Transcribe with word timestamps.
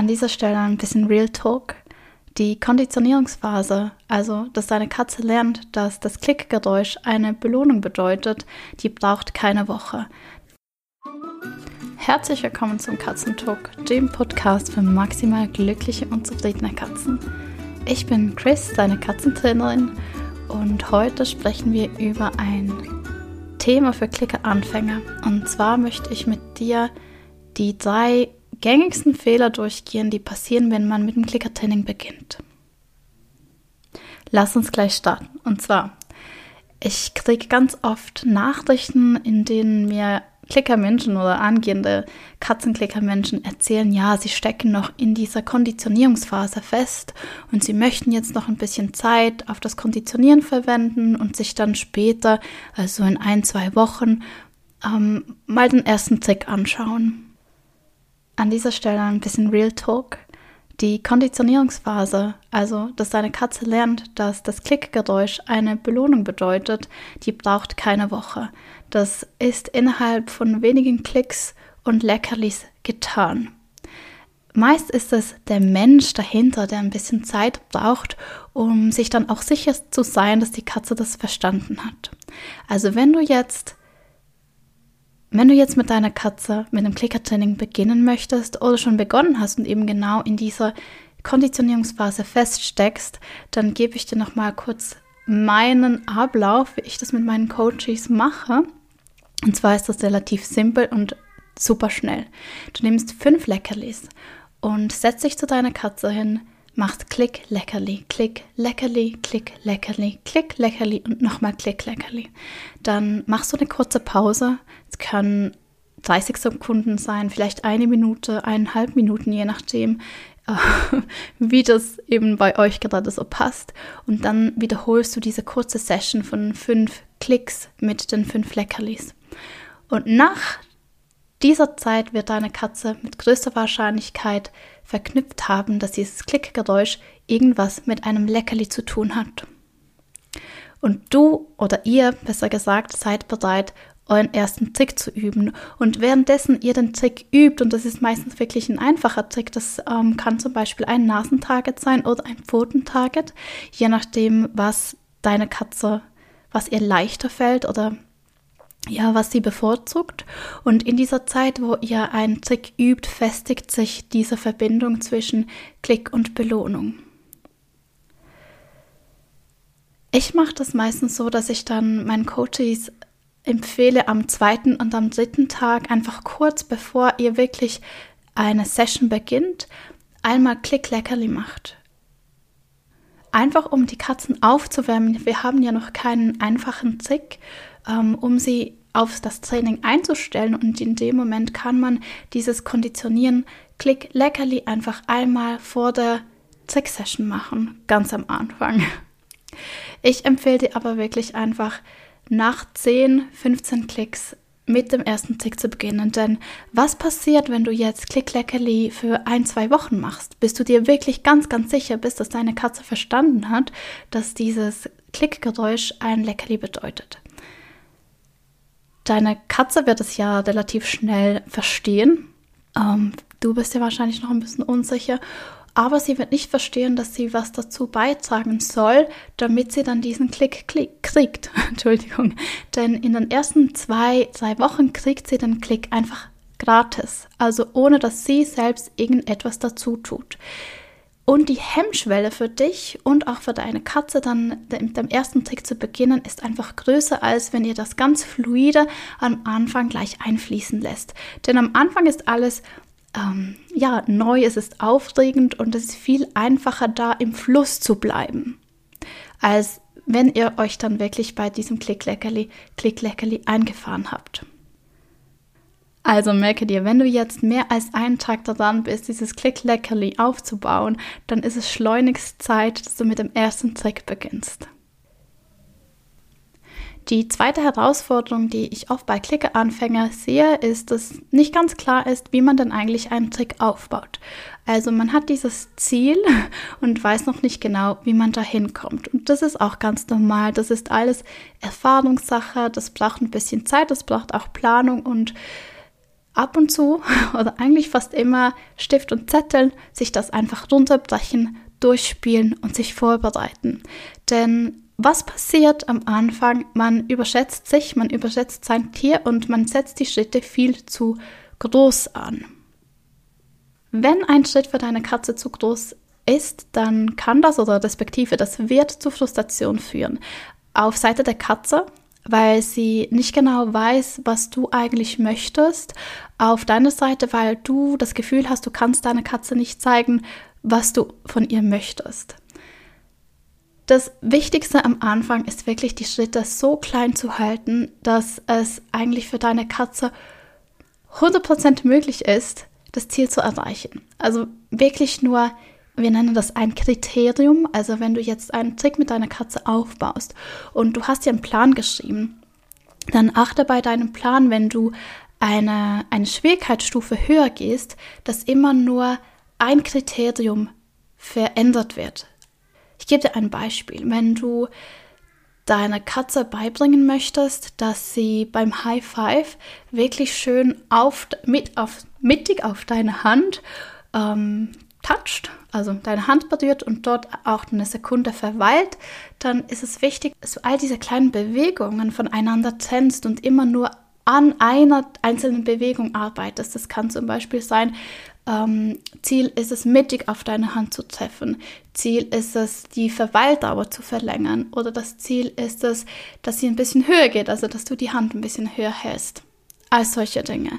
An 0.00 0.06
dieser 0.06 0.30
Stelle 0.30 0.56
ein 0.56 0.78
bisschen 0.78 1.08
Real 1.08 1.28
Talk. 1.28 1.74
Die 2.38 2.58
Konditionierungsphase, 2.58 3.92
also 4.08 4.46
dass 4.54 4.66
deine 4.66 4.88
Katze 4.88 5.20
lernt, 5.20 5.76
dass 5.76 6.00
das 6.00 6.20
Klickgeräusch 6.20 6.96
eine 7.02 7.34
Belohnung 7.34 7.82
bedeutet, 7.82 8.46
die 8.78 8.88
braucht 8.88 9.34
keine 9.34 9.68
Woche. 9.68 10.06
Herzlich 11.98 12.42
willkommen 12.42 12.78
zum 12.78 12.96
Katzentalk, 12.96 13.72
dem 13.90 14.10
Podcast 14.10 14.72
für 14.72 14.80
maximal 14.80 15.46
glückliche 15.48 16.06
und 16.06 16.26
zufriedene 16.26 16.72
Katzen. 16.72 17.18
Ich 17.84 18.06
bin 18.06 18.34
Chris, 18.36 18.72
deine 18.74 18.98
Katzentrainerin, 18.98 19.90
und 20.48 20.90
heute 20.90 21.26
sprechen 21.26 21.74
wir 21.74 21.90
über 21.98 22.32
ein 22.38 22.72
Thema 23.58 23.92
für 23.92 24.08
Klicker-Anfänger. 24.08 25.02
Und 25.26 25.46
zwar 25.46 25.76
möchte 25.76 26.10
ich 26.10 26.26
mit 26.26 26.58
dir 26.58 26.88
die 27.58 27.76
drei 27.76 28.30
gängigsten 28.60 29.14
Fehler 29.14 29.50
durchgehen, 29.50 30.10
die 30.10 30.18
passieren, 30.18 30.70
wenn 30.70 30.88
man 30.88 31.04
mit 31.04 31.16
dem 31.16 31.26
Klickertraining 31.26 31.84
beginnt. 31.84 32.38
Lass 34.30 34.56
uns 34.56 34.72
gleich 34.72 34.94
starten. 34.94 35.40
Und 35.44 35.60
zwar, 35.60 35.96
ich 36.82 37.14
kriege 37.14 37.48
ganz 37.48 37.78
oft 37.82 38.24
Nachrichten, 38.26 39.16
in 39.16 39.44
denen 39.44 39.86
mir 39.86 40.22
Klickermenschen 40.50 41.16
oder 41.16 41.40
angehende 41.40 42.04
Katzenklickermenschen 42.40 43.44
erzählen, 43.44 43.90
ja, 43.92 44.16
sie 44.16 44.28
stecken 44.28 44.72
noch 44.72 44.92
in 44.96 45.14
dieser 45.14 45.42
Konditionierungsphase 45.42 46.60
fest 46.60 47.14
und 47.52 47.64
sie 47.64 47.72
möchten 47.72 48.12
jetzt 48.12 48.34
noch 48.34 48.48
ein 48.48 48.56
bisschen 48.56 48.92
Zeit 48.92 49.48
auf 49.48 49.60
das 49.60 49.76
Konditionieren 49.76 50.42
verwenden 50.42 51.16
und 51.16 51.36
sich 51.36 51.54
dann 51.54 51.74
später, 51.74 52.40
also 52.74 53.04
in 53.04 53.16
ein, 53.16 53.44
zwei 53.44 53.74
Wochen, 53.74 54.22
ähm, 54.84 55.36
mal 55.46 55.68
den 55.68 55.86
ersten 55.86 56.20
Trick 56.20 56.48
anschauen. 56.48 57.29
An 58.40 58.48
dieser 58.48 58.72
Stelle 58.72 59.02
ein 59.02 59.20
bisschen 59.20 59.48
Real 59.48 59.70
Talk. 59.70 60.16
Die 60.80 61.02
Konditionierungsphase, 61.02 62.32
also 62.50 62.88
dass 62.96 63.10
deine 63.10 63.30
Katze 63.30 63.66
lernt, 63.66 64.18
dass 64.18 64.42
das 64.42 64.62
Klickgeräusch 64.62 65.40
eine 65.44 65.76
Belohnung 65.76 66.24
bedeutet, 66.24 66.88
die 67.24 67.32
braucht 67.32 67.76
keine 67.76 68.10
Woche. 68.10 68.48
Das 68.88 69.26
ist 69.38 69.68
innerhalb 69.68 70.30
von 70.30 70.62
wenigen 70.62 71.02
Klicks 71.02 71.54
und 71.84 72.02
Leckerlis 72.02 72.64
getan. 72.82 73.50
Meist 74.54 74.90
ist 74.90 75.12
es 75.12 75.34
der 75.48 75.60
Mensch 75.60 76.14
dahinter, 76.14 76.66
der 76.66 76.78
ein 76.78 76.88
bisschen 76.88 77.24
Zeit 77.24 77.60
braucht, 77.68 78.16
um 78.54 78.90
sich 78.90 79.10
dann 79.10 79.28
auch 79.28 79.42
sicher 79.42 79.74
zu 79.90 80.02
sein, 80.02 80.40
dass 80.40 80.50
die 80.50 80.64
Katze 80.64 80.94
das 80.94 81.16
verstanden 81.16 81.84
hat. 81.84 82.10
Also 82.68 82.94
wenn 82.94 83.12
du 83.12 83.20
jetzt 83.20 83.76
wenn 85.30 85.48
du 85.48 85.54
jetzt 85.54 85.76
mit 85.76 85.90
deiner 85.90 86.10
Katze 86.10 86.66
mit 86.70 86.84
dem 86.84 86.94
Klickertraining 86.94 87.56
beginnen 87.56 88.04
möchtest 88.04 88.62
oder 88.62 88.78
schon 88.78 88.96
begonnen 88.96 89.40
hast 89.40 89.58
und 89.58 89.66
eben 89.66 89.86
genau 89.86 90.22
in 90.22 90.36
dieser 90.36 90.74
Konditionierungsphase 91.22 92.24
feststeckst, 92.24 93.20
dann 93.50 93.74
gebe 93.74 93.96
ich 93.96 94.06
dir 94.06 94.18
noch 94.18 94.34
mal 94.34 94.52
kurz 94.52 94.96
meinen 95.26 96.06
Ablauf, 96.08 96.76
wie 96.76 96.82
ich 96.82 96.98
das 96.98 97.12
mit 97.12 97.24
meinen 97.24 97.48
Coaches 97.48 98.08
mache. 98.08 98.64
Und 99.44 99.56
zwar 99.56 99.76
ist 99.76 99.88
das 99.88 100.02
relativ 100.02 100.44
simpel 100.44 100.86
und 100.86 101.16
super 101.58 101.90
schnell. 101.90 102.26
Du 102.72 102.84
nimmst 102.84 103.12
fünf 103.12 103.46
Leckerlis 103.46 104.08
und 104.60 104.92
setzt 104.92 105.24
dich 105.24 105.38
zu 105.38 105.46
deiner 105.46 105.72
Katze 105.72 106.10
hin, 106.10 106.40
machst 106.74 107.10
Klick, 107.10 107.42
Leckerli, 107.50 108.04
Klick, 108.08 108.44
Leckerli, 108.56 109.18
Klick, 109.22 109.52
Leckerli, 109.64 110.18
Klick, 110.24 110.58
Leckerli 110.58 111.02
und 111.04 111.22
nochmal 111.22 111.54
Klick, 111.54 111.86
Leckerli. 111.86 112.28
Dann 112.82 113.22
machst 113.26 113.52
du 113.52 113.56
eine 113.56 113.66
kurze 113.66 114.00
Pause. 114.00 114.58
Es 114.90 114.98
kann 114.98 115.52
30 116.02 116.36
Sekunden 116.36 116.98
sein, 116.98 117.30
vielleicht 117.30 117.64
eine 117.64 117.86
Minute, 117.86 118.44
eineinhalb 118.44 118.96
Minuten, 118.96 119.32
je 119.32 119.44
nachdem, 119.44 120.00
wie 121.38 121.62
das 121.62 121.98
eben 122.06 122.36
bei 122.36 122.58
euch 122.58 122.80
gerade 122.80 123.10
so 123.10 123.24
passt. 123.24 123.74
Und 124.06 124.24
dann 124.24 124.52
wiederholst 124.56 125.14
du 125.14 125.20
diese 125.20 125.42
kurze 125.42 125.78
Session 125.78 126.22
von 126.22 126.54
fünf 126.54 127.02
Klicks 127.20 127.68
mit 127.80 128.12
den 128.12 128.24
fünf 128.24 128.54
Leckerlis. 128.54 129.14
Und 129.88 130.06
nach 130.06 130.58
dieser 131.42 131.76
Zeit 131.76 132.12
wird 132.12 132.30
deine 132.30 132.50
Katze 132.50 132.96
mit 133.02 133.18
größter 133.18 133.54
Wahrscheinlichkeit 133.54 134.52
verknüpft 134.84 135.48
haben, 135.48 135.78
dass 135.78 135.92
dieses 135.92 136.24
Klickgeräusch 136.26 136.98
irgendwas 137.26 137.86
mit 137.86 138.04
einem 138.04 138.26
Leckerli 138.26 138.68
zu 138.68 138.84
tun 138.84 139.16
hat. 139.16 139.46
Und 140.80 141.14
du 141.14 141.52
oder 141.56 141.84
ihr, 141.86 142.12
besser 142.12 142.48
gesagt, 142.48 142.96
seid 142.96 143.28
bereit, 143.28 143.74
euren 144.06 144.34
ersten 144.34 144.74
Trick 144.74 144.98
zu 144.98 145.10
üben. 145.10 145.54
Und 145.78 146.00
währenddessen 146.00 146.60
ihr 146.60 146.74
den 146.74 146.92
Trick 146.92 147.26
übt, 147.32 147.62
und 147.62 147.72
das 147.72 147.84
ist 147.84 148.02
meistens 148.02 148.38
wirklich 148.40 148.68
ein 148.68 148.78
einfacher 148.78 149.28
Trick, 149.28 149.52
das 149.52 149.80
ähm, 149.88 150.16
kann 150.16 150.40
zum 150.40 150.52
Beispiel 150.52 150.86
ein 150.86 151.06
Nasentarget 151.06 151.78
sein 151.78 152.04
oder 152.04 152.26
ein 152.26 152.38
Pfotentarget, 152.38 153.32
je 153.72 153.88
nachdem, 153.88 154.48
was 154.52 154.96
deine 155.22 155.46
Katze, 155.46 156.02
was 156.50 156.68
ihr 156.68 156.80
leichter 156.80 157.30
fällt 157.30 157.68
oder 157.68 157.96
ja, 158.88 159.14
was 159.14 159.30
sie 159.30 159.40
bevorzugt. 159.40 160.24
Und 160.64 160.82
in 160.84 160.96
dieser 160.96 161.26
Zeit, 161.26 161.60
wo 161.60 161.76
ihr 161.80 162.12
einen 162.12 162.40
Trick 162.40 162.72
übt, 162.78 163.08
festigt 163.08 163.70
sich 163.70 164.08
diese 164.08 164.36
Verbindung 164.36 165.00
zwischen 165.00 165.48
Klick 165.82 166.12
und 166.12 166.34
Belohnung. 166.34 166.94
Ich 170.12 170.34
mache 170.34 170.54
das 170.54 170.74
meistens 170.74 171.16
so, 171.16 171.30
dass 171.30 171.50
ich 171.50 171.64
dann 171.64 172.04
meinen 172.04 172.26
Coaches 172.26 172.90
empfehle, 173.44 174.08
am 174.08 174.28
zweiten 174.28 174.76
und 174.76 174.94
am 174.94 175.10
dritten 175.10 175.48
Tag 175.48 175.90
einfach 175.90 176.24
kurz 176.24 176.64
bevor 176.64 177.14
ihr 177.18 177.36
wirklich 177.36 177.80
eine 178.34 178.64
Session 178.64 179.08
beginnt, 179.08 179.68
einmal 180.22 180.56
Klick 180.60 180.90
Leckerli 180.90 181.28
macht. 181.28 181.76
Einfach 183.32 183.70
um 183.70 183.86
die 183.86 183.96
Katzen 183.98 184.42
aufzuwärmen. 184.42 185.24
Wir 185.24 185.44
haben 185.44 185.62
ja 185.62 185.70
noch 185.70 185.92
keinen 185.92 186.40
einfachen 186.40 186.98
Trick 186.98 187.38
ähm, 187.88 188.14
um 188.14 188.38
sie 188.38 188.74
auf 188.92 189.20
das 189.20 189.40
Training 189.40 189.80
einzustellen. 189.82 190.54
Und 190.54 190.80
in 190.80 190.96
dem 190.96 191.16
Moment 191.16 191.54
kann 191.54 191.80
man 191.80 192.02
dieses 192.32 192.64
Konditionieren 192.64 193.46
Klick 193.78 194.10
Leckerli 194.12 194.64
einfach 194.66 195.02
einmal 195.06 195.58
vor 195.58 195.92
der 195.92 196.20
Trick-Session 196.66 197.26
machen, 197.26 197.80
ganz 197.86 198.12
am 198.12 198.24
Anfang. 198.28 198.82
Ich 200.02 200.24
empfehle 200.24 200.58
dir 200.58 200.76
aber 200.76 200.96
wirklich 200.96 201.34
einfach 201.34 201.80
nach 202.28 202.64
10, 202.74 203.24
15 203.32 203.86
Klicks 203.86 204.36
mit 204.66 204.92
dem 204.92 205.02
ersten 205.02 205.38
Trick 205.38 205.58
zu 205.58 205.68
beginnen. 205.68 206.12
Denn 206.12 206.38
was 206.72 206.96
passiert, 206.96 207.48
wenn 207.48 207.64
du 207.64 207.70
jetzt 207.70 208.08
Klick 208.08 208.32
Leckerli 208.32 208.90
für 208.90 209.26
ein, 209.26 209.44
zwei 209.44 209.70
Wochen 209.70 209.98
machst? 209.98 210.38
Bist 210.40 210.58
du 210.58 210.64
dir 210.64 210.86
wirklich 210.86 211.22
ganz, 211.22 211.48
ganz 211.48 211.70
sicher 211.70 211.96
bist, 211.96 212.20
dass 212.20 212.28
deine 212.28 212.54
Katze 212.54 212.84
verstanden 212.84 213.50
hat, 213.50 213.72
dass 214.10 214.34
dieses 214.34 214.88
Klickgeräusch 215.12 215.94
ein 215.98 216.22
Leckerli 216.22 216.56
bedeutet? 216.56 217.18
Deine 219.10 219.36
Katze 219.48 219.88
wird 219.88 220.00
es 220.00 220.18
ja 220.18 220.38
relativ 220.38 220.86
schnell 220.86 221.42
verstehen. 221.48 222.28
Ähm, 222.76 223.10
du 223.40 223.54
bist 223.54 223.74
ja 223.74 223.80
wahrscheinlich 223.80 224.22
noch 224.22 224.30
ein 224.30 224.38
bisschen 224.38 224.62
unsicher. 224.62 225.18
Aber 225.74 225.98
sie 225.98 226.16
wird 226.16 226.30
nicht 226.30 226.48
verstehen, 226.48 226.94
dass 226.94 227.12
sie 227.16 227.34
was 227.34 227.50
dazu 227.50 227.88
beitragen 227.88 228.60
soll, 228.60 229.08
damit 229.36 229.72
sie 229.72 229.82
dann 229.82 230.00
diesen 230.00 230.30
Klick, 230.30 230.68
Klick 230.68 231.02
kriegt. 231.02 231.50
Entschuldigung. 231.70 232.36
Denn 232.76 232.94
in 232.94 233.14
den 233.14 233.32
ersten 233.32 233.74
zwei, 233.74 234.28
drei 234.32 234.56
Wochen 234.60 234.92
kriegt 234.92 235.26
sie 235.26 235.38
den 235.38 235.60
Klick 235.60 235.88
einfach 235.90 236.28
gratis. 236.60 237.26
Also 237.36 237.66
ohne 237.72 237.98
dass 237.98 238.24
sie 238.24 238.44
selbst 238.44 238.92
irgendetwas 238.94 239.58
dazu 239.58 239.96
tut. 239.96 240.38
Und 241.24 241.48
die 241.48 241.60
Hemmschwelle 241.60 242.32
für 242.32 242.48
dich 242.48 242.98
und 243.04 243.28
auch 243.28 243.40
für 243.40 243.52
deine 243.52 243.80
Katze 243.80 244.20
dann 244.20 244.66
mit 244.70 244.96
dem 244.96 245.08
ersten 245.08 245.44
Trick 245.44 245.64
zu 245.66 245.76
beginnen, 245.76 246.22
ist 246.26 246.42
einfach 246.42 246.74
größer, 246.74 247.22
als 247.22 247.52
wenn 247.52 247.64
ihr 247.64 247.74
das 247.74 247.96
ganz 247.96 248.24
fluide 248.24 248.86
am 249.20 249.42
Anfang 249.44 249.88
gleich 249.88 250.18
einfließen 250.24 250.80
lässt. 250.80 251.14
Denn 251.46 251.56
am 251.56 251.70
Anfang 251.74 252.06
ist 252.06 252.26
alles 252.26 252.62
ähm, 253.16 253.56
ja 253.74 254.02
neu, 254.06 254.42
es 254.44 254.56
ist 254.56 254.80
aufregend 254.80 255.58
und 255.58 255.74
es 255.74 255.84
ist 255.84 255.94
viel 255.94 256.28
einfacher 256.34 256.88
da 256.88 257.12
im 257.12 257.32
Fluss 257.32 257.80
zu 257.80 257.96
bleiben, 257.96 258.60
als 259.40 259.80
wenn 260.06 260.34
ihr 260.34 260.54
euch 260.56 260.78
dann 260.78 260.98
wirklich 260.98 261.34
bei 261.34 261.50
diesem 261.50 261.78
Klick-Leckerli, 261.78 262.50
Klick-Leckerli 262.76 263.42
eingefahren 263.46 264.10
habt. 264.10 264.44
Also 266.02 266.32
merke 266.32 266.66
dir, 266.66 266.84
wenn 266.84 266.98
du 266.98 267.04
jetzt 267.04 267.42
mehr 267.42 267.70
als 267.70 267.92
einen 267.92 268.18
Tag 268.18 268.44
daran 268.44 268.84
bist, 268.84 269.08
dieses 269.08 269.36
Click 269.36 269.64
Leckerli 269.64 270.14
aufzubauen, 270.18 270.96
dann 271.26 271.40
ist 271.40 271.56
es 271.56 271.70
schleunigst 271.70 272.42
Zeit, 272.42 272.86
dass 272.86 272.96
du 272.96 273.04
mit 273.04 273.18
dem 273.18 273.30
ersten 273.34 273.74
Trick 273.74 274.06
beginnst. 274.06 274.68
Die 277.08 277.26
zweite 277.26 277.62
Herausforderung, 277.62 278.50
die 278.50 278.68
ich 278.68 278.88
oft 278.88 279.04
bei 279.04 279.18
Klickeranfänger 279.18 280.10
sehe, 280.12 280.56
ist, 280.56 280.92
dass 280.92 281.14
nicht 281.32 281.52
ganz 281.52 281.76
klar 281.76 282.06
ist, 282.06 282.32
wie 282.32 282.40
man 282.40 282.56
denn 282.56 282.70
eigentlich 282.70 283.10
einen 283.10 283.32
Trick 283.32 283.56
aufbaut. 283.58 284.20
Also 284.64 284.92
man 284.92 285.12
hat 285.12 285.28
dieses 285.28 285.74
Ziel 285.74 286.16
und 286.80 287.02
weiß 287.02 287.26
noch 287.26 287.42
nicht 287.42 287.60
genau, 287.60 287.98
wie 288.04 288.14
man 288.14 288.30
da 288.30 288.42
hinkommt. 288.42 289.08
Und 289.08 289.28
das 289.28 289.42
ist 289.42 289.60
auch 289.60 289.80
ganz 289.80 290.06
normal. 290.06 290.52
Das 290.52 290.70
ist 290.70 290.92
alles 290.92 291.24
Erfahrungssache. 291.60 292.70
Das 292.70 292.90
braucht 292.90 293.22
ein 293.22 293.30
bisschen 293.30 293.66
Zeit. 293.66 293.90
Das 293.90 294.04
braucht 294.04 294.32
auch 294.32 294.52
Planung 294.52 295.04
und 295.04 295.34
ab 296.34 296.56
und 296.56 296.70
zu 296.70 297.02
oder 297.38 297.58
eigentlich 297.58 297.88
fast 297.88 298.14
immer 298.14 298.54
Stift 298.76 299.12
und 299.12 299.30
Zettel, 299.30 299.72
sich 299.92 300.12
das 300.12 300.30
einfach 300.30 300.70
runterbrechen, 300.70 301.56
durchspielen 301.80 302.54
und 302.62 302.74
sich 302.74 302.94
vorbereiten. 302.94 303.82
Denn 304.28 304.84
was 304.96 305.24
passiert 305.24 305.88
am 305.88 306.02
Anfang? 306.04 306.66
Man 306.74 307.06
überschätzt 307.06 307.66
sich, 307.66 307.96
man 307.96 308.10
überschätzt 308.10 308.66
sein 308.66 308.92
Tier 308.92 309.22
und 309.24 309.48
man 309.48 309.66
setzt 309.66 309.98
die 309.98 310.04
Schritte 310.04 310.42
viel 310.42 310.84
zu 310.84 311.16
groß 311.58 312.14
an. 312.14 312.44
Wenn 313.92 314.22
ein 314.24 314.44
Schritt 314.44 314.66
für 314.66 314.78
deine 314.78 315.00
Katze 315.00 315.34
zu 315.34 315.48
groß 315.48 315.96
ist, 316.26 316.66
dann 316.72 317.16
kann 317.16 317.40
das 317.40 317.58
oder 317.58 317.82
respektive 317.82 318.36
das 318.36 318.68
wird 318.68 318.90
zu 318.90 319.10
Frustration 319.10 319.78
führen. 319.78 320.18
Auf 320.74 320.96
Seite 320.96 321.22
der 321.22 321.34
Katze, 321.34 321.86
weil 322.24 322.62
sie 322.62 323.08
nicht 323.10 323.34
genau 323.34 323.72
weiß, 323.72 324.22
was 324.24 324.50
du 324.50 324.68
eigentlich 324.70 325.18
möchtest. 325.18 325.94
Auf 326.38 326.64
deiner 326.64 326.90
Seite, 326.90 327.32
weil 327.32 327.56
du 327.56 327.96
das 327.96 328.14
Gefühl 328.14 328.48
hast, 328.48 328.66
du 328.66 328.70
kannst 328.70 329.04
deiner 329.04 329.22
Katze 329.22 329.56
nicht 329.56 329.80
zeigen, 329.82 330.22
was 330.62 330.92
du 330.92 331.12
von 331.26 331.48
ihr 331.48 331.62
möchtest. 331.62 332.36
Das 333.86 334.12
Wichtigste 334.20 334.84
am 334.84 334.98
Anfang 335.00 335.46
ist 335.46 335.66
wirklich 335.66 335.96
die 335.96 336.04
Schritte 336.04 336.44
so 336.44 336.76
klein 336.76 337.16
zu 337.16 337.38
halten, 337.38 337.90
dass 338.02 338.40
es 338.46 338.82
eigentlich 338.92 339.28
für 339.28 339.38
deine 339.38 339.66
Katze 339.66 340.12
100% 341.16 341.86
möglich 341.86 342.24
ist, 342.24 342.66
das 342.92 343.08
Ziel 343.08 343.28
zu 343.28 343.40
erreichen. 343.40 344.02
Also 344.18 344.46
wirklich 344.70 345.22
nur, 345.22 345.50
wir 345.96 346.10
nennen 346.10 346.34
das 346.34 346.56
ein 346.56 346.74
Kriterium. 346.74 347.68
Also 347.72 348.00
wenn 348.00 348.14
du 348.14 348.20
jetzt 348.20 348.54
einen 348.54 348.76
Trick 348.76 348.98
mit 348.98 349.10
deiner 349.10 349.28
Katze 349.28 349.66
aufbaust 349.66 350.34
und 350.72 350.96
du 350.96 351.02
hast 351.02 351.26
dir 351.26 351.30
einen 351.30 351.42
Plan 351.42 351.74
geschrieben, 351.74 352.40
dann 353.12 353.32
achte 353.34 353.64
bei 353.64 353.80
deinem 353.80 354.12
Plan, 354.12 354.50
wenn 354.50 354.68
du 354.68 354.92
eine, 355.40 356.04
eine 356.10 356.26
Schwierigkeitsstufe 356.26 357.28
höher 357.28 357.50
gehst, 357.50 357.96
dass 358.24 358.44
immer 358.44 358.74
nur 358.74 359.18
ein 359.58 359.82
Kriterium 359.82 360.68
verändert 361.16 361.96
wird. 361.96 362.26
Ich 362.98 363.06
gebe 363.06 363.22
dir 363.22 363.36
ein 363.36 363.50
Beispiel. 363.50 364.08
Wenn 364.08 364.34
du 364.34 364.68
deiner 365.64 366.00
Katze 366.00 366.44
beibringen 366.44 367.06
möchtest, 367.06 367.80
dass 367.80 368.14
sie 368.14 368.44
beim 368.44 368.84
High 368.84 369.04
Five 369.04 369.56
wirklich 369.90 370.36
schön 370.36 370.82
auf, 370.88 371.28
mit, 371.44 371.76
auf, 371.76 372.04
mittig 372.20 372.64
auf 372.64 372.84
deine 372.84 373.24
Hand 373.24 373.62
ähm, 374.12 374.72
toucht, 375.02 375.50
also 375.72 375.92
deine 375.92 376.26
Hand 376.26 376.48
berührt 376.48 376.82
und 376.82 377.06
dort 377.06 377.28
auch 377.44 377.64
eine 377.72 377.86
Sekunde 377.86 378.32
verweilt, 378.32 378.98
dann 379.38 379.64
ist 379.64 379.82
es 379.82 380.02
wichtig, 380.02 380.34
dass 380.40 380.52
du 380.52 380.64
all 380.64 380.78
diese 380.78 380.98
kleinen 380.98 381.30
Bewegungen 381.30 382.12
voneinander 382.12 382.78
trennst 382.78 383.26
und 383.26 383.44
immer 383.44 383.64
nur 383.64 383.90
an 384.24 384.54
einer 384.58 385.10
einzelnen 385.22 385.64
Bewegung 385.64 386.14
arbeitest. 386.14 386.74
Das 386.74 386.88
kann 386.88 387.10
zum 387.10 387.26
Beispiel 387.26 387.62
sein, 387.62 387.94
ähm, 388.46 388.98
Ziel 389.22 389.52
ist 389.54 389.72
es, 389.72 389.84
mittig 389.84 390.28
auf 390.28 390.44
deine 390.44 390.74
Hand 390.74 390.94
zu 390.94 391.06
treffen. 391.06 391.60
Ziel 391.94 392.22
ist 392.34 392.56
es, 392.56 392.84
die 392.84 393.10
Verweildauer 393.10 393.90
zu 393.90 394.02
verlängern. 394.02 394.66
Oder 394.72 394.92
das 394.92 395.18
Ziel 395.18 395.52
ist 395.56 395.84
es, 395.84 396.06
dass 396.42 396.60
sie 396.60 396.66
ein 396.66 396.76
bisschen 396.76 397.06
höher 397.06 397.28
geht, 397.28 397.48
also 397.48 397.66
dass 397.66 397.84
du 397.84 397.96
die 397.96 398.10
Hand 398.10 398.34
ein 398.34 398.40
bisschen 398.40 398.76
höher 398.76 398.92
hältst. 398.92 399.42
All 399.90 400.04
solche 400.04 400.42
Dinge. 400.42 400.78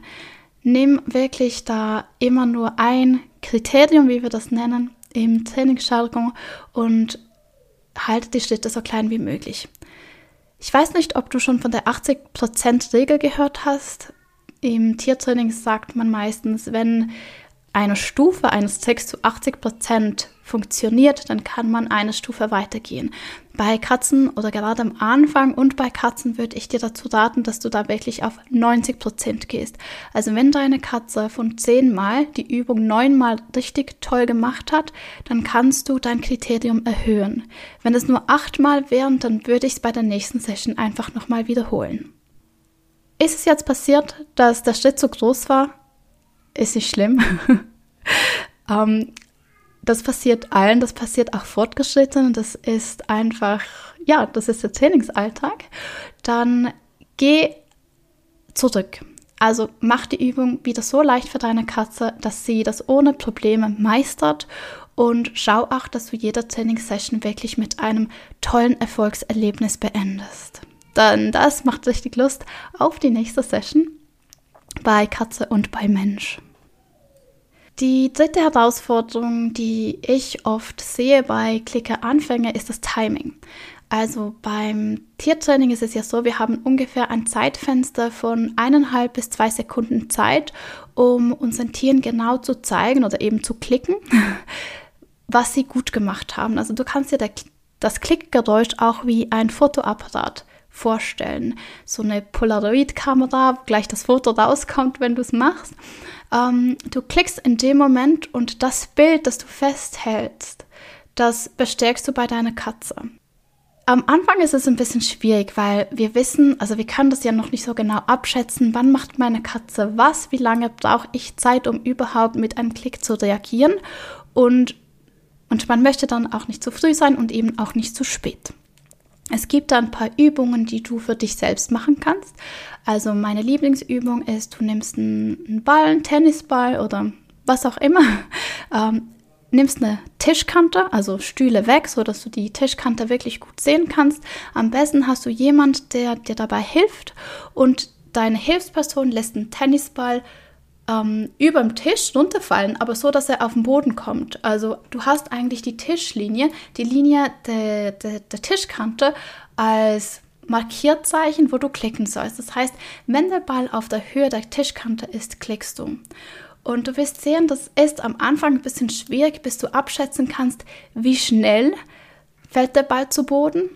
Nimm 0.63 1.01
wirklich 1.05 1.65
da 1.65 2.05
immer 2.19 2.45
nur 2.45 2.79
ein 2.79 3.21
Kriterium, 3.41 4.07
wie 4.07 4.21
wir 4.21 4.29
das 4.29 4.51
nennen, 4.51 4.91
im 5.13 5.43
Trainingsjargon 5.45 6.33
und 6.73 7.19
halte 7.97 8.29
die 8.29 8.41
Schritte 8.41 8.69
so 8.69 8.81
klein 8.81 9.09
wie 9.09 9.19
möglich. 9.19 9.67
Ich 10.59 10.73
weiß 10.73 10.93
nicht, 10.93 11.15
ob 11.15 11.29
du 11.29 11.39
schon 11.39 11.59
von 11.59 11.71
der 11.71 11.85
80%-Regel 11.85 13.17
gehört 13.17 13.65
hast. 13.65 14.13
Im 14.61 14.97
Tiertraining 14.97 15.51
sagt 15.51 15.95
man 15.95 16.11
meistens, 16.11 16.71
wenn 16.71 17.11
eine 17.73 17.95
Stufe 17.95 18.51
eines 18.51 18.79
Tricks 18.79 19.07
zu 19.07 19.17
80% 19.17 20.27
funktioniert, 20.43 21.29
dann 21.29 21.43
kann 21.43 21.71
man 21.71 21.87
eine 21.87 22.13
Stufe 22.13 22.51
weitergehen. 22.51 23.11
Bei 23.55 23.77
Katzen 23.77 24.29
oder 24.29 24.49
gerade 24.49 24.81
am 24.81 24.95
Anfang 24.99 25.53
und 25.53 25.75
bei 25.75 25.89
Katzen 25.89 26.37
würde 26.37 26.55
ich 26.55 26.69
dir 26.69 26.79
dazu 26.79 27.09
raten, 27.09 27.43
dass 27.43 27.59
du 27.59 27.69
da 27.69 27.87
wirklich 27.87 28.23
auf 28.23 28.39
90% 28.51 29.47
gehst. 29.47 29.77
Also 30.13 30.33
wenn 30.35 30.51
deine 30.51 30.79
Katze 30.79 31.29
von 31.29 31.57
10 31.57 31.93
Mal 31.93 32.25
die 32.27 32.55
Übung 32.55 32.87
9 32.87 33.17
Mal 33.17 33.37
richtig 33.55 34.01
toll 34.01 34.25
gemacht 34.25 34.71
hat, 34.71 34.93
dann 35.25 35.43
kannst 35.43 35.89
du 35.89 35.99
dein 35.99 36.21
Kriterium 36.21 36.85
erhöhen. 36.85 37.43
Wenn 37.83 37.93
es 37.93 38.07
nur 38.07 38.23
8 38.27 38.59
Mal 38.59 38.89
wären, 38.89 39.19
dann 39.19 39.45
würde 39.45 39.67
ich 39.67 39.73
es 39.73 39.79
bei 39.79 39.91
der 39.91 40.03
nächsten 40.03 40.39
Session 40.39 40.77
einfach 40.77 41.13
nochmal 41.13 41.47
wiederholen. 41.47 42.13
Ist 43.19 43.35
es 43.35 43.45
jetzt 43.45 43.65
passiert, 43.65 44.25
dass 44.35 44.63
der 44.63 44.73
Schritt 44.73 44.97
zu 44.97 45.07
groß 45.07 45.49
war? 45.49 45.75
ist 46.53 46.75
nicht 46.75 46.89
schlimm. 46.89 47.21
ähm, 48.69 49.13
das 49.83 50.03
passiert 50.03 50.51
allen, 50.51 50.79
das 50.79 50.93
passiert 50.93 51.33
auch 51.33 51.45
Fortgeschrittenen, 51.45 52.33
das 52.33 52.55
ist 52.55 53.09
einfach, 53.09 53.61
ja, 54.05 54.25
das 54.27 54.47
ist 54.47 54.63
der 54.63 54.71
Trainingsalltag. 54.71 55.65
Dann 56.23 56.73
geh 57.17 57.55
zurück. 58.53 59.03
Also 59.39 59.69
mach 59.79 60.05
die 60.05 60.27
Übung 60.27 60.59
wieder 60.63 60.83
so 60.83 61.01
leicht 61.01 61.27
für 61.27 61.39
deine 61.39 61.65
Katze, 61.65 62.13
dass 62.21 62.45
sie 62.45 62.61
das 62.61 62.87
ohne 62.87 63.13
Probleme 63.13 63.69
meistert 63.69 64.47
und 64.93 65.31
schau 65.33 65.63
auch, 65.63 65.87
dass 65.87 66.11
du 66.11 66.15
jede 66.15 66.47
Trainingssession 66.47 67.23
wirklich 67.23 67.57
mit 67.57 67.79
einem 67.79 68.09
tollen 68.41 68.79
Erfolgserlebnis 68.79 69.77
beendest. 69.77 70.61
Dann 70.93 71.31
das 71.31 71.63
macht 71.63 71.87
richtig 71.87 72.17
Lust 72.17 72.45
auf 72.77 72.99
die 72.99 73.09
nächste 73.09 73.41
Session 73.41 73.87
bei 74.83 75.07
Katze 75.07 75.47
und 75.47 75.71
bei 75.71 75.87
Mensch. 75.87 76.39
Die 77.81 78.13
dritte 78.13 78.41
Herausforderung, 78.41 79.53
die 79.53 79.97
ich 80.03 80.45
oft 80.45 80.79
sehe 80.79 81.23
bei 81.23 81.63
Klicker-Anfänger, 81.65 82.53
ist 82.53 82.69
das 82.69 82.79
Timing. 82.79 83.33
Also 83.89 84.35
beim 84.43 85.01
Tiertraining 85.17 85.71
ist 85.71 85.81
es 85.81 85.95
ja 85.95 86.03
so, 86.03 86.23
wir 86.23 86.37
haben 86.37 86.59
ungefähr 86.59 87.09
ein 87.09 87.25
Zeitfenster 87.25 88.11
von 88.11 88.53
eineinhalb 88.55 89.13
bis 89.13 89.31
zwei 89.31 89.49
Sekunden 89.49 90.11
Zeit, 90.11 90.53
um 90.93 91.33
unseren 91.33 91.71
Tieren 91.71 92.01
genau 92.01 92.37
zu 92.37 92.61
zeigen 92.61 93.03
oder 93.03 93.19
eben 93.19 93.43
zu 93.43 93.55
klicken, 93.55 93.95
was 95.27 95.55
sie 95.55 95.63
gut 95.63 95.91
gemacht 95.91 96.37
haben. 96.37 96.59
Also 96.59 96.75
du 96.75 96.83
kannst 96.83 97.11
dir 97.11 97.31
das 97.79 97.99
Klickgeräusch 97.99 98.75
auch 98.77 99.07
wie 99.07 99.31
ein 99.31 99.49
Fotoapparat 99.49 100.45
vorstellen. 100.71 101.59
So 101.85 102.01
eine 102.01 102.21
Polaroid-Kamera, 102.21 103.59
gleich 103.65 103.87
das 103.87 104.03
Foto 104.03 104.31
rauskommt, 104.31 104.99
wenn 104.99 105.15
du 105.15 105.21
es 105.21 105.33
machst. 105.33 105.73
Ähm, 106.31 106.77
du 106.89 107.01
klickst 107.01 107.39
in 107.39 107.57
dem 107.57 107.77
Moment 107.77 108.33
und 108.33 108.63
das 108.63 108.87
Bild, 108.87 109.27
das 109.27 109.37
du 109.37 109.45
festhältst, 109.45 110.65
das 111.15 111.49
bestärkst 111.49 112.07
du 112.07 112.13
bei 112.13 112.25
deiner 112.25 112.53
Katze. 112.53 112.95
Am 113.85 114.03
Anfang 114.07 114.39
ist 114.39 114.53
es 114.53 114.67
ein 114.67 114.77
bisschen 114.77 115.01
schwierig, 115.01 115.57
weil 115.57 115.87
wir 115.91 116.15
wissen, 116.15 116.59
also 116.61 116.77
wir 116.77 116.85
können 116.85 117.09
das 117.09 117.23
ja 117.23 117.31
noch 117.31 117.51
nicht 117.51 117.65
so 117.65 117.73
genau 117.73 117.97
abschätzen, 118.07 118.73
wann 118.73 118.91
macht 118.91 119.19
meine 119.19 119.41
Katze 119.41 119.93
was, 119.97 120.31
wie 120.31 120.37
lange 120.37 120.69
brauche 120.69 121.09
ich 121.11 121.35
Zeit, 121.37 121.67
um 121.67 121.81
überhaupt 121.81 122.35
mit 122.35 122.57
einem 122.57 122.73
Klick 122.73 123.03
zu 123.03 123.15
reagieren 123.15 123.73
und, 124.33 124.75
und 125.49 125.67
man 125.67 125.81
möchte 125.81 126.07
dann 126.07 126.31
auch 126.31 126.47
nicht 126.47 126.63
zu 126.63 126.71
früh 126.71 126.93
sein 126.93 127.17
und 127.17 127.31
eben 127.31 127.59
auch 127.59 127.75
nicht 127.75 127.95
zu 127.95 128.03
spät. 128.05 128.53
Es 129.31 129.47
gibt 129.47 129.71
da 129.71 129.77
ein 129.77 129.91
paar 129.91 130.09
Übungen, 130.17 130.65
die 130.65 130.83
du 130.83 130.99
für 130.99 131.15
dich 131.15 131.35
selbst 131.35 131.71
machen 131.71 131.99
kannst. 131.99 132.35
Also 132.85 133.13
meine 133.13 133.41
Lieblingsübung 133.41 134.23
ist, 134.23 134.57
du 134.59 134.65
nimmst 134.65 134.97
einen 134.97 135.63
Ball, 135.63 135.85
einen 135.85 136.03
Tennisball 136.03 136.79
oder 136.79 137.11
was 137.45 137.65
auch 137.65 137.77
immer, 137.77 138.01
ähm, 138.73 139.09
nimmst 139.51 139.83
eine 139.83 139.99
Tischkante, 140.19 140.91
also 140.91 141.19
Stühle 141.19 141.67
weg, 141.67 141.87
so 141.87 142.03
dass 142.03 142.23
du 142.23 142.29
die 142.29 142.51
Tischkante 142.51 143.09
wirklich 143.09 143.39
gut 143.39 143.59
sehen 143.59 143.87
kannst. 143.87 144.23
Am 144.53 144.71
besten 144.71 145.07
hast 145.07 145.25
du 145.25 145.29
jemand, 145.29 145.93
der 145.93 146.15
dir 146.15 146.35
dabei 146.35 146.61
hilft 146.61 147.13
und 147.53 147.89
deine 148.13 148.37
Hilfsperson 148.37 149.11
lässt 149.11 149.35
einen 149.35 149.51
Tennisball 149.51 150.23
ähm, 150.87 151.29
über 151.37 151.61
dem 151.61 151.75
Tisch 151.75 152.11
runterfallen, 152.15 152.79
aber 152.79 152.95
so, 152.95 153.11
dass 153.11 153.29
er 153.29 153.43
auf 153.45 153.53
den 153.53 153.63
Boden 153.63 153.95
kommt. 153.95 154.43
Also 154.43 154.77
du 154.89 155.03
hast 155.03 155.31
eigentlich 155.31 155.61
die 155.61 155.77
Tischlinie, 155.77 156.49
die 156.77 156.83
Linie 156.83 157.31
der, 157.45 157.91
der, 157.91 158.19
der 158.19 158.41
Tischkante 158.41 159.13
als 159.55 160.21
Markierzeichen, 160.47 161.51
wo 161.51 161.57
du 161.57 161.69
klicken 161.69 162.05
sollst. 162.05 162.39
Das 162.39 162.55
heißt, 162.55 162.73
wenn 163.07 163.29
der 163.29 163.39
Ball 163.39 163.69
auf 163.71 163.89
der 163.89 164.01
Höhe 164.13 164.29
der 164.29 164.49
Tischkante 164.49 165.05
ist, 165.05 165.39
klickst 165.39 165.79
du. 165.79 165.97
Und 166.63 166.87
du 166.87 166.97
wirst 166.97 167.21
sehen, 167.21 167.47
das 167.47 167.71
ist 167.75 168.03
am 168.03 168.17
Anfang 168.19 168.55
ein 168.55 168.61
bisschen 168.61 168.89
schwierig, 168.89 169.41
bis 169.41 169.57
du 169.57 169.73
abschätzen 169.73 170.27
kannst, 170.27 170.65
wie 170.93 171.15
schnell 171.15 171.73
fällt 172.49 172.75
der 172.75 172.83
Ball 172.83 173.09
zu 173.09 173.25
Boden. 173.25 173.69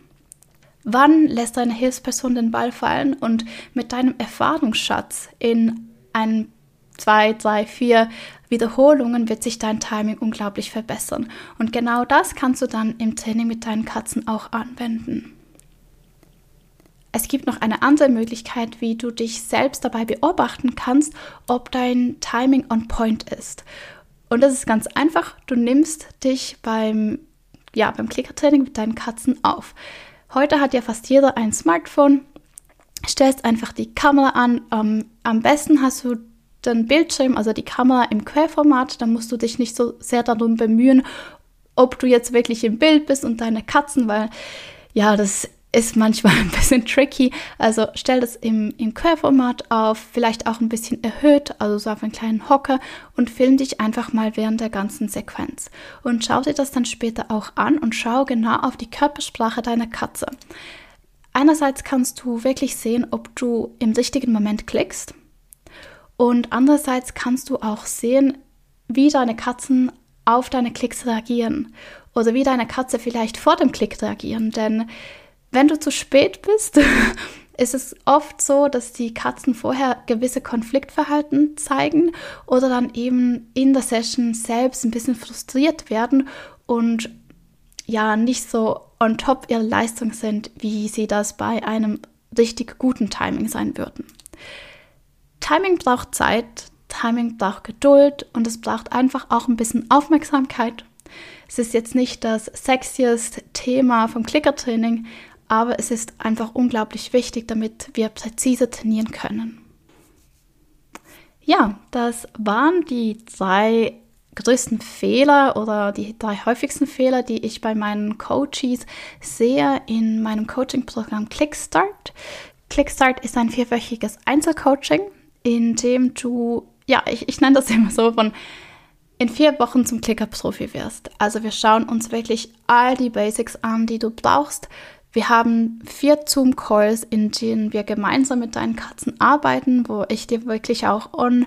Wann 0.83 1.25
lässt 1.25 1.57
deine 1.57 1.73
Hilfsperson 1.73 2.35
den 2.35 2.51
Ball 2.51 2.71
fallen? 2.71 3.13
Und 3.13 3.43
mit 3.73 3.91
deinem 3.91 4.13
Erfahrungsschatz 4.19 5.29
in 5.39 5.89
ein 6.13 6.51
zwei, 6.97 7.33
drei, 7.33 7.65
vier 7.65 8.09
Wiederholungen 8.49 9.27
wird 9.29 9.43
sich 9.43 9.59
dein 9.59 9.79
Timing 9.79 10.17
unglaublich 10.17 10.71
verbessern. 10.71 11.29
Und 11.57 11.73
genau 11.73 12.05
das 12.05 12.35
kannst 12.35 12.61
du 12.61 12.67
dann 12.67 12.95
im 12.97 13.15
Training 13.15 13.47
mit 13.47 13.65
deinen 13.65 13.85
Katzen 13.85 14.27
auch 14.27 14.51
anwenden. 14.51 15.31
es 17.11 17.29
gibt 17.29 17.47
noch 17.47 17.61
eine 17.61 17.81
andere 17.81 18.09
Möglichkeit, 18.09 18.81
wie 18.81 18.97
du 18.97 19.09
dich 19.09 19.41
selbst 19.41 19.85
dabei 19.85 20.03
beobachten 20.03 20.75
kannst, 20.75 21.13
ob 21.47 21.71
dein 21.71 22.17
Timing 22.19 22.65
on 22.69 22.89
point 22.89 23.23
ist. 23.31 23.63
Und 24.27 24.41
das 24.41 24.51
ist 24.51 24.67
ganz 24.67 24.85
einfach. 24.87 25.35
Du 25.47 25.55
nimmst 25.55 26.07
dich 26.25 26.57
beim, 26.61 27.19
ja, 27.73 27.91
beim 27.91 28.09
Klickertraining 28.09 28.63
mit 28.63 28.77
deinen 28.77 28.95
Katzen 28.95 29.41
auf. 29.45 29.75
Heute 30.33 30.59
hat 30.59 30.73
ja 30.73 30.81
fast 30.81 31.07
jeder 31.09 31.37
ein 31.37 31.53
Smartphone. 31.53 32.25
Stellst 33.07 33.45
einfach 33.45 33.71
die 33.71 33.95
Kamera 33.95 34.29
an. 34.29 35.05
Am 35.23 35.41
besten 35.41 35.81
hast 35.81 36.03
du 36.03 36.17
den 36.73 36.87
Bildschirm, 36.87 37.37
also 37.37 37.53
die 37.53 37.65
Kamera 37.65 38.05
im 38.05 38.25
Querformat. 38.25 39.01
Da 39.01 39.05
musst 39.05 39.31
du 39.31 39.37
dich 39.37 39.59
nicht 39.59 39.75
so 39.75 39.93
sehr 39.99 40.23
darum 40.23 40.55
bemühen, 40.55 41.03
ob 41.75 41.99
du 41.99 42.07
jetzt 42.07 42.33
wirklich 42.33 42.63
im 42.63 42.79
Bild 42.79 43.05
bist 43.05 43.25
und 43.25 43.41
deine 43.41 43.63
Katzen, 43.63 44.07
weil 44.07 44.29
ja, 44.93 45.17
das 45.17 45.49
ist 45.75 45.97
manchmal 45.97 46.33
ein 46.39 46.49
bisschen 46.49 46.85
tricky. 46.85 47.31
Also 47.57 47.87
stell 47.95 48.21
das 48.21 48.35
im, 48.35 48.73
im 48.77 48.93
Querformat 48.93 49.69
auf, 49.69 49.97
vielleicht 50.13 50.47
auch 50.47 50.61
ein 50.61 50.69
bisschen 50.69 51.03
erhöht, 51.03 51.55
also 51.59 51.77
so 51.77 51.89
auf 51.89 52.01
einen 52.01 52.11
kleinen 52.11 52.49
Hocker 52.49 52.79
und 53.17 53.29
film 53.29 53.57
dich 53.57 53.81
einfach 53.81 54.13
mal 54.13 54.37
während 54.37 54.61
der 54.61 54.69
ganzen 54.69 55.09
Sequenz. 55.09 55.69
Und 56.03 56.25
schau 56.25 56.41
dir 56.41 56.53
das 56.53 56.71
dann 56.71 56.85
später 56.85 57.25
auch 57.29 57.51
an 57.55 57.77
und 57.77 57.93
schau 57.93 58.25
genau 58.25 58.55
auf 58.57 58.77
die 58.77 58.89
Körpersprache 58.89 59.61
deiner 59.61 59.87
Katze. 59.87 60.27
Einerseits 61.33 61.83
kannst 61.83 62.23
du 62.23 62.45
wirklich 62.45 62.77
sehen, 62.77 63.07
ob 63.11 63.35
du 63.35 63.75
im 63.79 63.91
richtigen 63.91 64.31
Moment 64.31 64.67
klickst. 64.67 65.13
Und 66.17 66.51
andererseits 66.51 67.13
kannst 67.13 67.49
du 67.49 67.57
auch 67.57 67.85
sehen, 67.85 68.37
wie 68.87 69.09
deine 69.09 69.35
Katzen 69.35 69.91
auf 70.25 70.49
deine 70.49 70.71
Klicks 70.71 71.05
reagieren 71.05 71.73
oder 72.13 72.33
wie 72.33 72.43
deine 72.43 72.67
Katze 72.67 72.99
vielleicht 72.99 73.37
vor 73.37 73.55
dem 73.55 73.71
Klick 73.71 74.01
reagieren. 74.01 74.51
Denn 74.51 74.89
wenn 75.51 75.67
du 75.67 75.79
zu 75.79 75.91
spät 75.91 76.41
bist, 76.41 76.79
ist 77.57 77.73
es 77.73 77.95
oft 78.05 78.41
so, 78.41 78.67
dass 78.67 78.93
die 78.93 79.13
Katzen 79.13 79.53
vorher 79.53 79.97
gewisse 80.07 80.41
Konfliktverhalten 80.41 81.57
zeigen 81.57 82.11
oder 82.47 82.69
dann 82.69 82.93
eben 82.93 83.51
in 83.53 83.73
der 83.73 83.83
Session 83.83 84.33
selbst 84.33 84.83
ein 84.83 84.91
bisschen 84.91 85.15
frustriert 85.15 85.89
werden 85.89 86.27
und 86.65 87.09
ja 87.85 88.15
nicht 88.15 88.49
so 88.49 88.81
on 88.99 89.17
top 89.17 89.45
ihrer 89.49 89.61
Leistung 89.61 90.13
sind, 90.13 90.51
wie 90.57 90.87
sie 90.87 91.07
das 91.07 91.37
bei 91.37 91.65
einem 91.65 91.99
richtig 92.37 92.77
guten 92.79 93.09
Timing 93.09 93.47
sein 93.47 93.77
würden. 93.77 94.05
Timing 95.45 95.77
braucht 95.77 96.15
Zeit, 96.15 96.71
Timing 96.87 97.37
braucht 97.37 97.65
Geduld 97.65 98.25
und 98.33 98.47
es 98.47 98.59
braucht 98.59 98.93
einfach 98.93 99.27
auch 99.29 99.47
ein 99.47 99.57
bisschen 99.57 99.91
Aufmerksamkeit. 99.91 100.85
Es 101.47 101.59
ist 101.59 101.75
jetzt 101.75 101.93
nicht 101.93 102.23
das 102.23 102.45
sexiest 102.45 103.43
Thema 103.53 104.07
vom 104.07 104.23
Klickertraining, 104.23 105.05
aber 105.47 105.77
es 105.77 105.91
ist 105.91 106.13
einfach 106.17 106.55
unglaublich 106.55 107.13
wichtig, 107.13 107.47
damit 107.47 107.91
wir 107.93 108.09
präzise 108.09 108.71
trainieren 108.71 109.11
können. 109.11 109.61
Ja, 111.43 111.77
das 111.91 112.27
waren 112.39 112.83
die 112.85 113.23
drei 113.37 113.99
größten 114.33 114.81
Fehler 114.81 115.57
oder 115.57 115.91
die 115.91 116.17
drei 116.17 116.37
häufigsten 116.43 116.87
Fehler, 116.87 117.21
die 117.21 117.45
ich 117.45 117.61
bei 117.61 117.75
meinen 117.75 118.17
Coaches 118.17 118.87
sehe 119.21 119.79
in 119.85 120.23
meinem 120.23 120.47
Coaching-Programm 120.47 121.29
Clickstart. 121.29 122.13
Clickstart 122.71 123.23
ist 123.23 123.37
ein 123.37 123.51
vierwöchiges 123.51 124.17
Einzelcoaching, 124.25 125.01
in 125.45 125.75
dem 125.77 126.13
du 126.13 126.67
ja, 126.85 127.03
ich, 127.09 127.27
ich 127.27 127.41
nenne 127.41 127.55
das 127.55 127.69
immer 127.69 127.91
so, 127.91 128.11
von 128.13 128.33
in 129.17 129.29
vier 129.29 129.57
Wochen 129.59 129.85
zum 129.85 130.01
Klicker-Profi 130.01 130.73
wirst. 130.73 131.09
Also 131.19 131.41
wir 131.41 131.51
schauen 131.51 131.85
uns 131.85 132.11
wirklich 132.11 132.49
all 132.67 132.95
die 132.95 133.09
Basics 133.09 133.55
an, 133.61 133.85
die 133.85 133.97
du 133.97 134.09
brauchst. 134.09 134.67
Wir 135.13 135.29
haben 135.29 135.79
vier 135.85 136.19
Zoom-Calls, 136.25 137.03
in 137.03 137.31
denen 137.31 137.71
wir 137.71 137.83
gemeinsam 137.83 138.39
mit 138.39 138.57
deinen 138.57 138.75
Katzen 138.75 139.19
arbeiten, 139.21 139.87
wo 139.87 140.03
ich 140.09 140.27
dir 140.27 140.45
wirklich 140.45 140.85
auch 140.87 141.13
on 141.13 141.45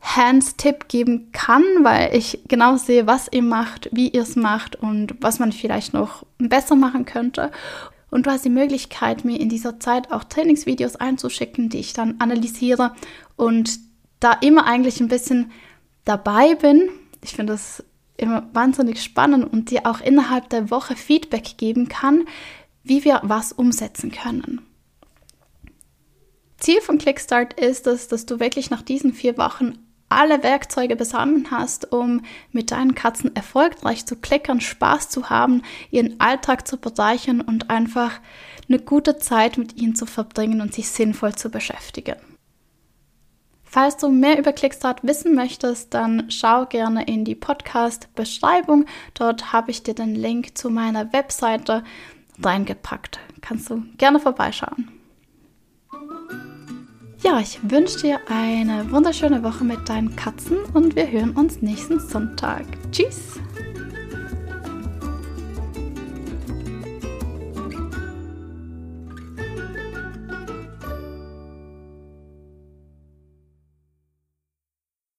Hands-Tipp 0.00 0.86
geben 0.86 1.30
kann, 1.32 1.64
weil 1.82 2.14
ich 2.14 2.42
genau 2.46 2.76
sehe, 2.76 3.08
was 3.08 3.26
ihr 3.32 3.42
macht, 3.42 3.88
wie 3.90 4.08
ihr 4.08 4.22
es 4.22 4.36
macht 4.36 4.76
und 4.76 5.16
was 5.20 5.40
man 5.40 5.50
vielleicht 5.50 5.92
noch 5.92 6.24
besser 6.38 6.76
machen 6.76 7.06
könnte. 7.06 7.50
Und 8.10 8.26
du 8.26 8.30
hast 8.30 8.44
die 8.44 8.50
Möglichkeit, 8.50 9.24
mir 9.24 9.38
in 9.38 9.48
dieser 9.48 9.78
Zeit 9.78 10.10
auch 10.10 10.24
Trainingsvideos 10.24 10.96
einzuschicken, 10.96 11.68
die 11.68 11.78
ich 11.78 11.92
dann 11.92 12.16
analysiere 12.20 12.94
und 13.36 13.78
da 14.18 14.32
immer 14.32 14.66
eigentlich 14.66 15.00
ein 15.00 15.08
bisschen 15.08 15.52
dabei 16.04 16.54
bin. 16.54 16.88
Ich 17.22 17.34
finde 17.34 17.52
das 17.54 17.84
immer 18.16 18.48
wahnsinnig 18.52 19.02
spannend 19.02 19.50
und 19.50 19.70
dir 19.70 19.86
auch 19.86 20.00
innerhalb 20.00 20.50
der 20.50 20.70
Woche 20.70 20.96
Feedback 20.96 21.56
geben 21.56 21.88
kann, 21.88 22.26
wie 22.82 23.04
wir 23.04 23.20
was 23.22 23.52
umsetzen 23.52 24.10
können. 24.10 24.60
Ziel 26.58 26.80
von 26.82 26.98
Clickstart 26.98 27.54
ist 27.54 27.86
es, 27.86 28.08
dass 28.08 28.26
du 28.26 28.38
wirklich 28.38 28.70
nach 28.70 28.82
diesen 28.82 29.14
vier 29.14 29.38
Wochen 29.38 29.78
alle 30.10 30.42
Werkzeuge 30.42 30.96
besammen 30.96 31.50
hast, 31.50 31.92
um 31.92 32.22
mit 32.52 32.72
deinen 32.72 32.94
Katzen 32.94 33.34
erfolgreich 33.34 34.04
zu 34.04 34.16
klickern, 34.16 34.60
Spaß 34.60 35.08
zu 35.08 35.30
haben, 35.30 35.62
ihren 35.90 36.20
Alltag 36.20 36.68
zu 36.68 36.76
bereichern 36.76 37.40
und 37.40 37.70
einfach 37.70 38.20
eine 38.68 38.78
gute 38.78 39.16
Zeit 39.18 39.56
mit 39.56 39.80
ihnen 39.80 39.94
zu 39.94 40.06
verbringen 40.06 40.60
und 40.60 40.74
sich 40.74 40.88
sinnvoll 40.90 41.34
zu 41.34 41.50
beschäftigen. 41.50 42.16
Falls 43.64 43.96
du 43.96 44.08
mehr 44.08 44.36
über 44.36 44.52
Clickstart 44.52 45.04
wissen 45.04 45.36
möchtest, 45.36 45.94
dann 45.94 46.28
schau 46.28 46.66
gerne 46.66 47.06
in 47.06 47.24
die 47.24 47.36
Podcast-Beschreibung. 47.36 48.86
Dort 49.14 49.52
habe 49.52 49.70
ich 49.70 49.84
dir 49.84 49.94
den 49.94 50.16
Link 50.16 50.58
zu 50.58 50.70
meiner 50.70 51.12
Webseite 51.12 51.84
reingepackt. 52.42 53.20
Kannst 53.40 53.70
du 53.70 53.84
gerne 53.96 54.18
vorbeischauen. 54.18 54.99
Ja, 57.22 57.38
ich 57.38 57.58
wünsche 57.70 57.98
dir 57.98 58.20
eine 58.28 58.90
wunderschöne 58.90 59.42
Woche 59.42 59.62
mit 59.62 59.86
deinen 59.90 60.16
Katzen 60.16 60.56
und 60.72 60.96
wir 60.96 61.10
hören 61.10 61.32
uns 61.32 61.60
nächsten 61.60 62.00
Sonntag. 62.00 62.64
Tschüss! 62.92 63.38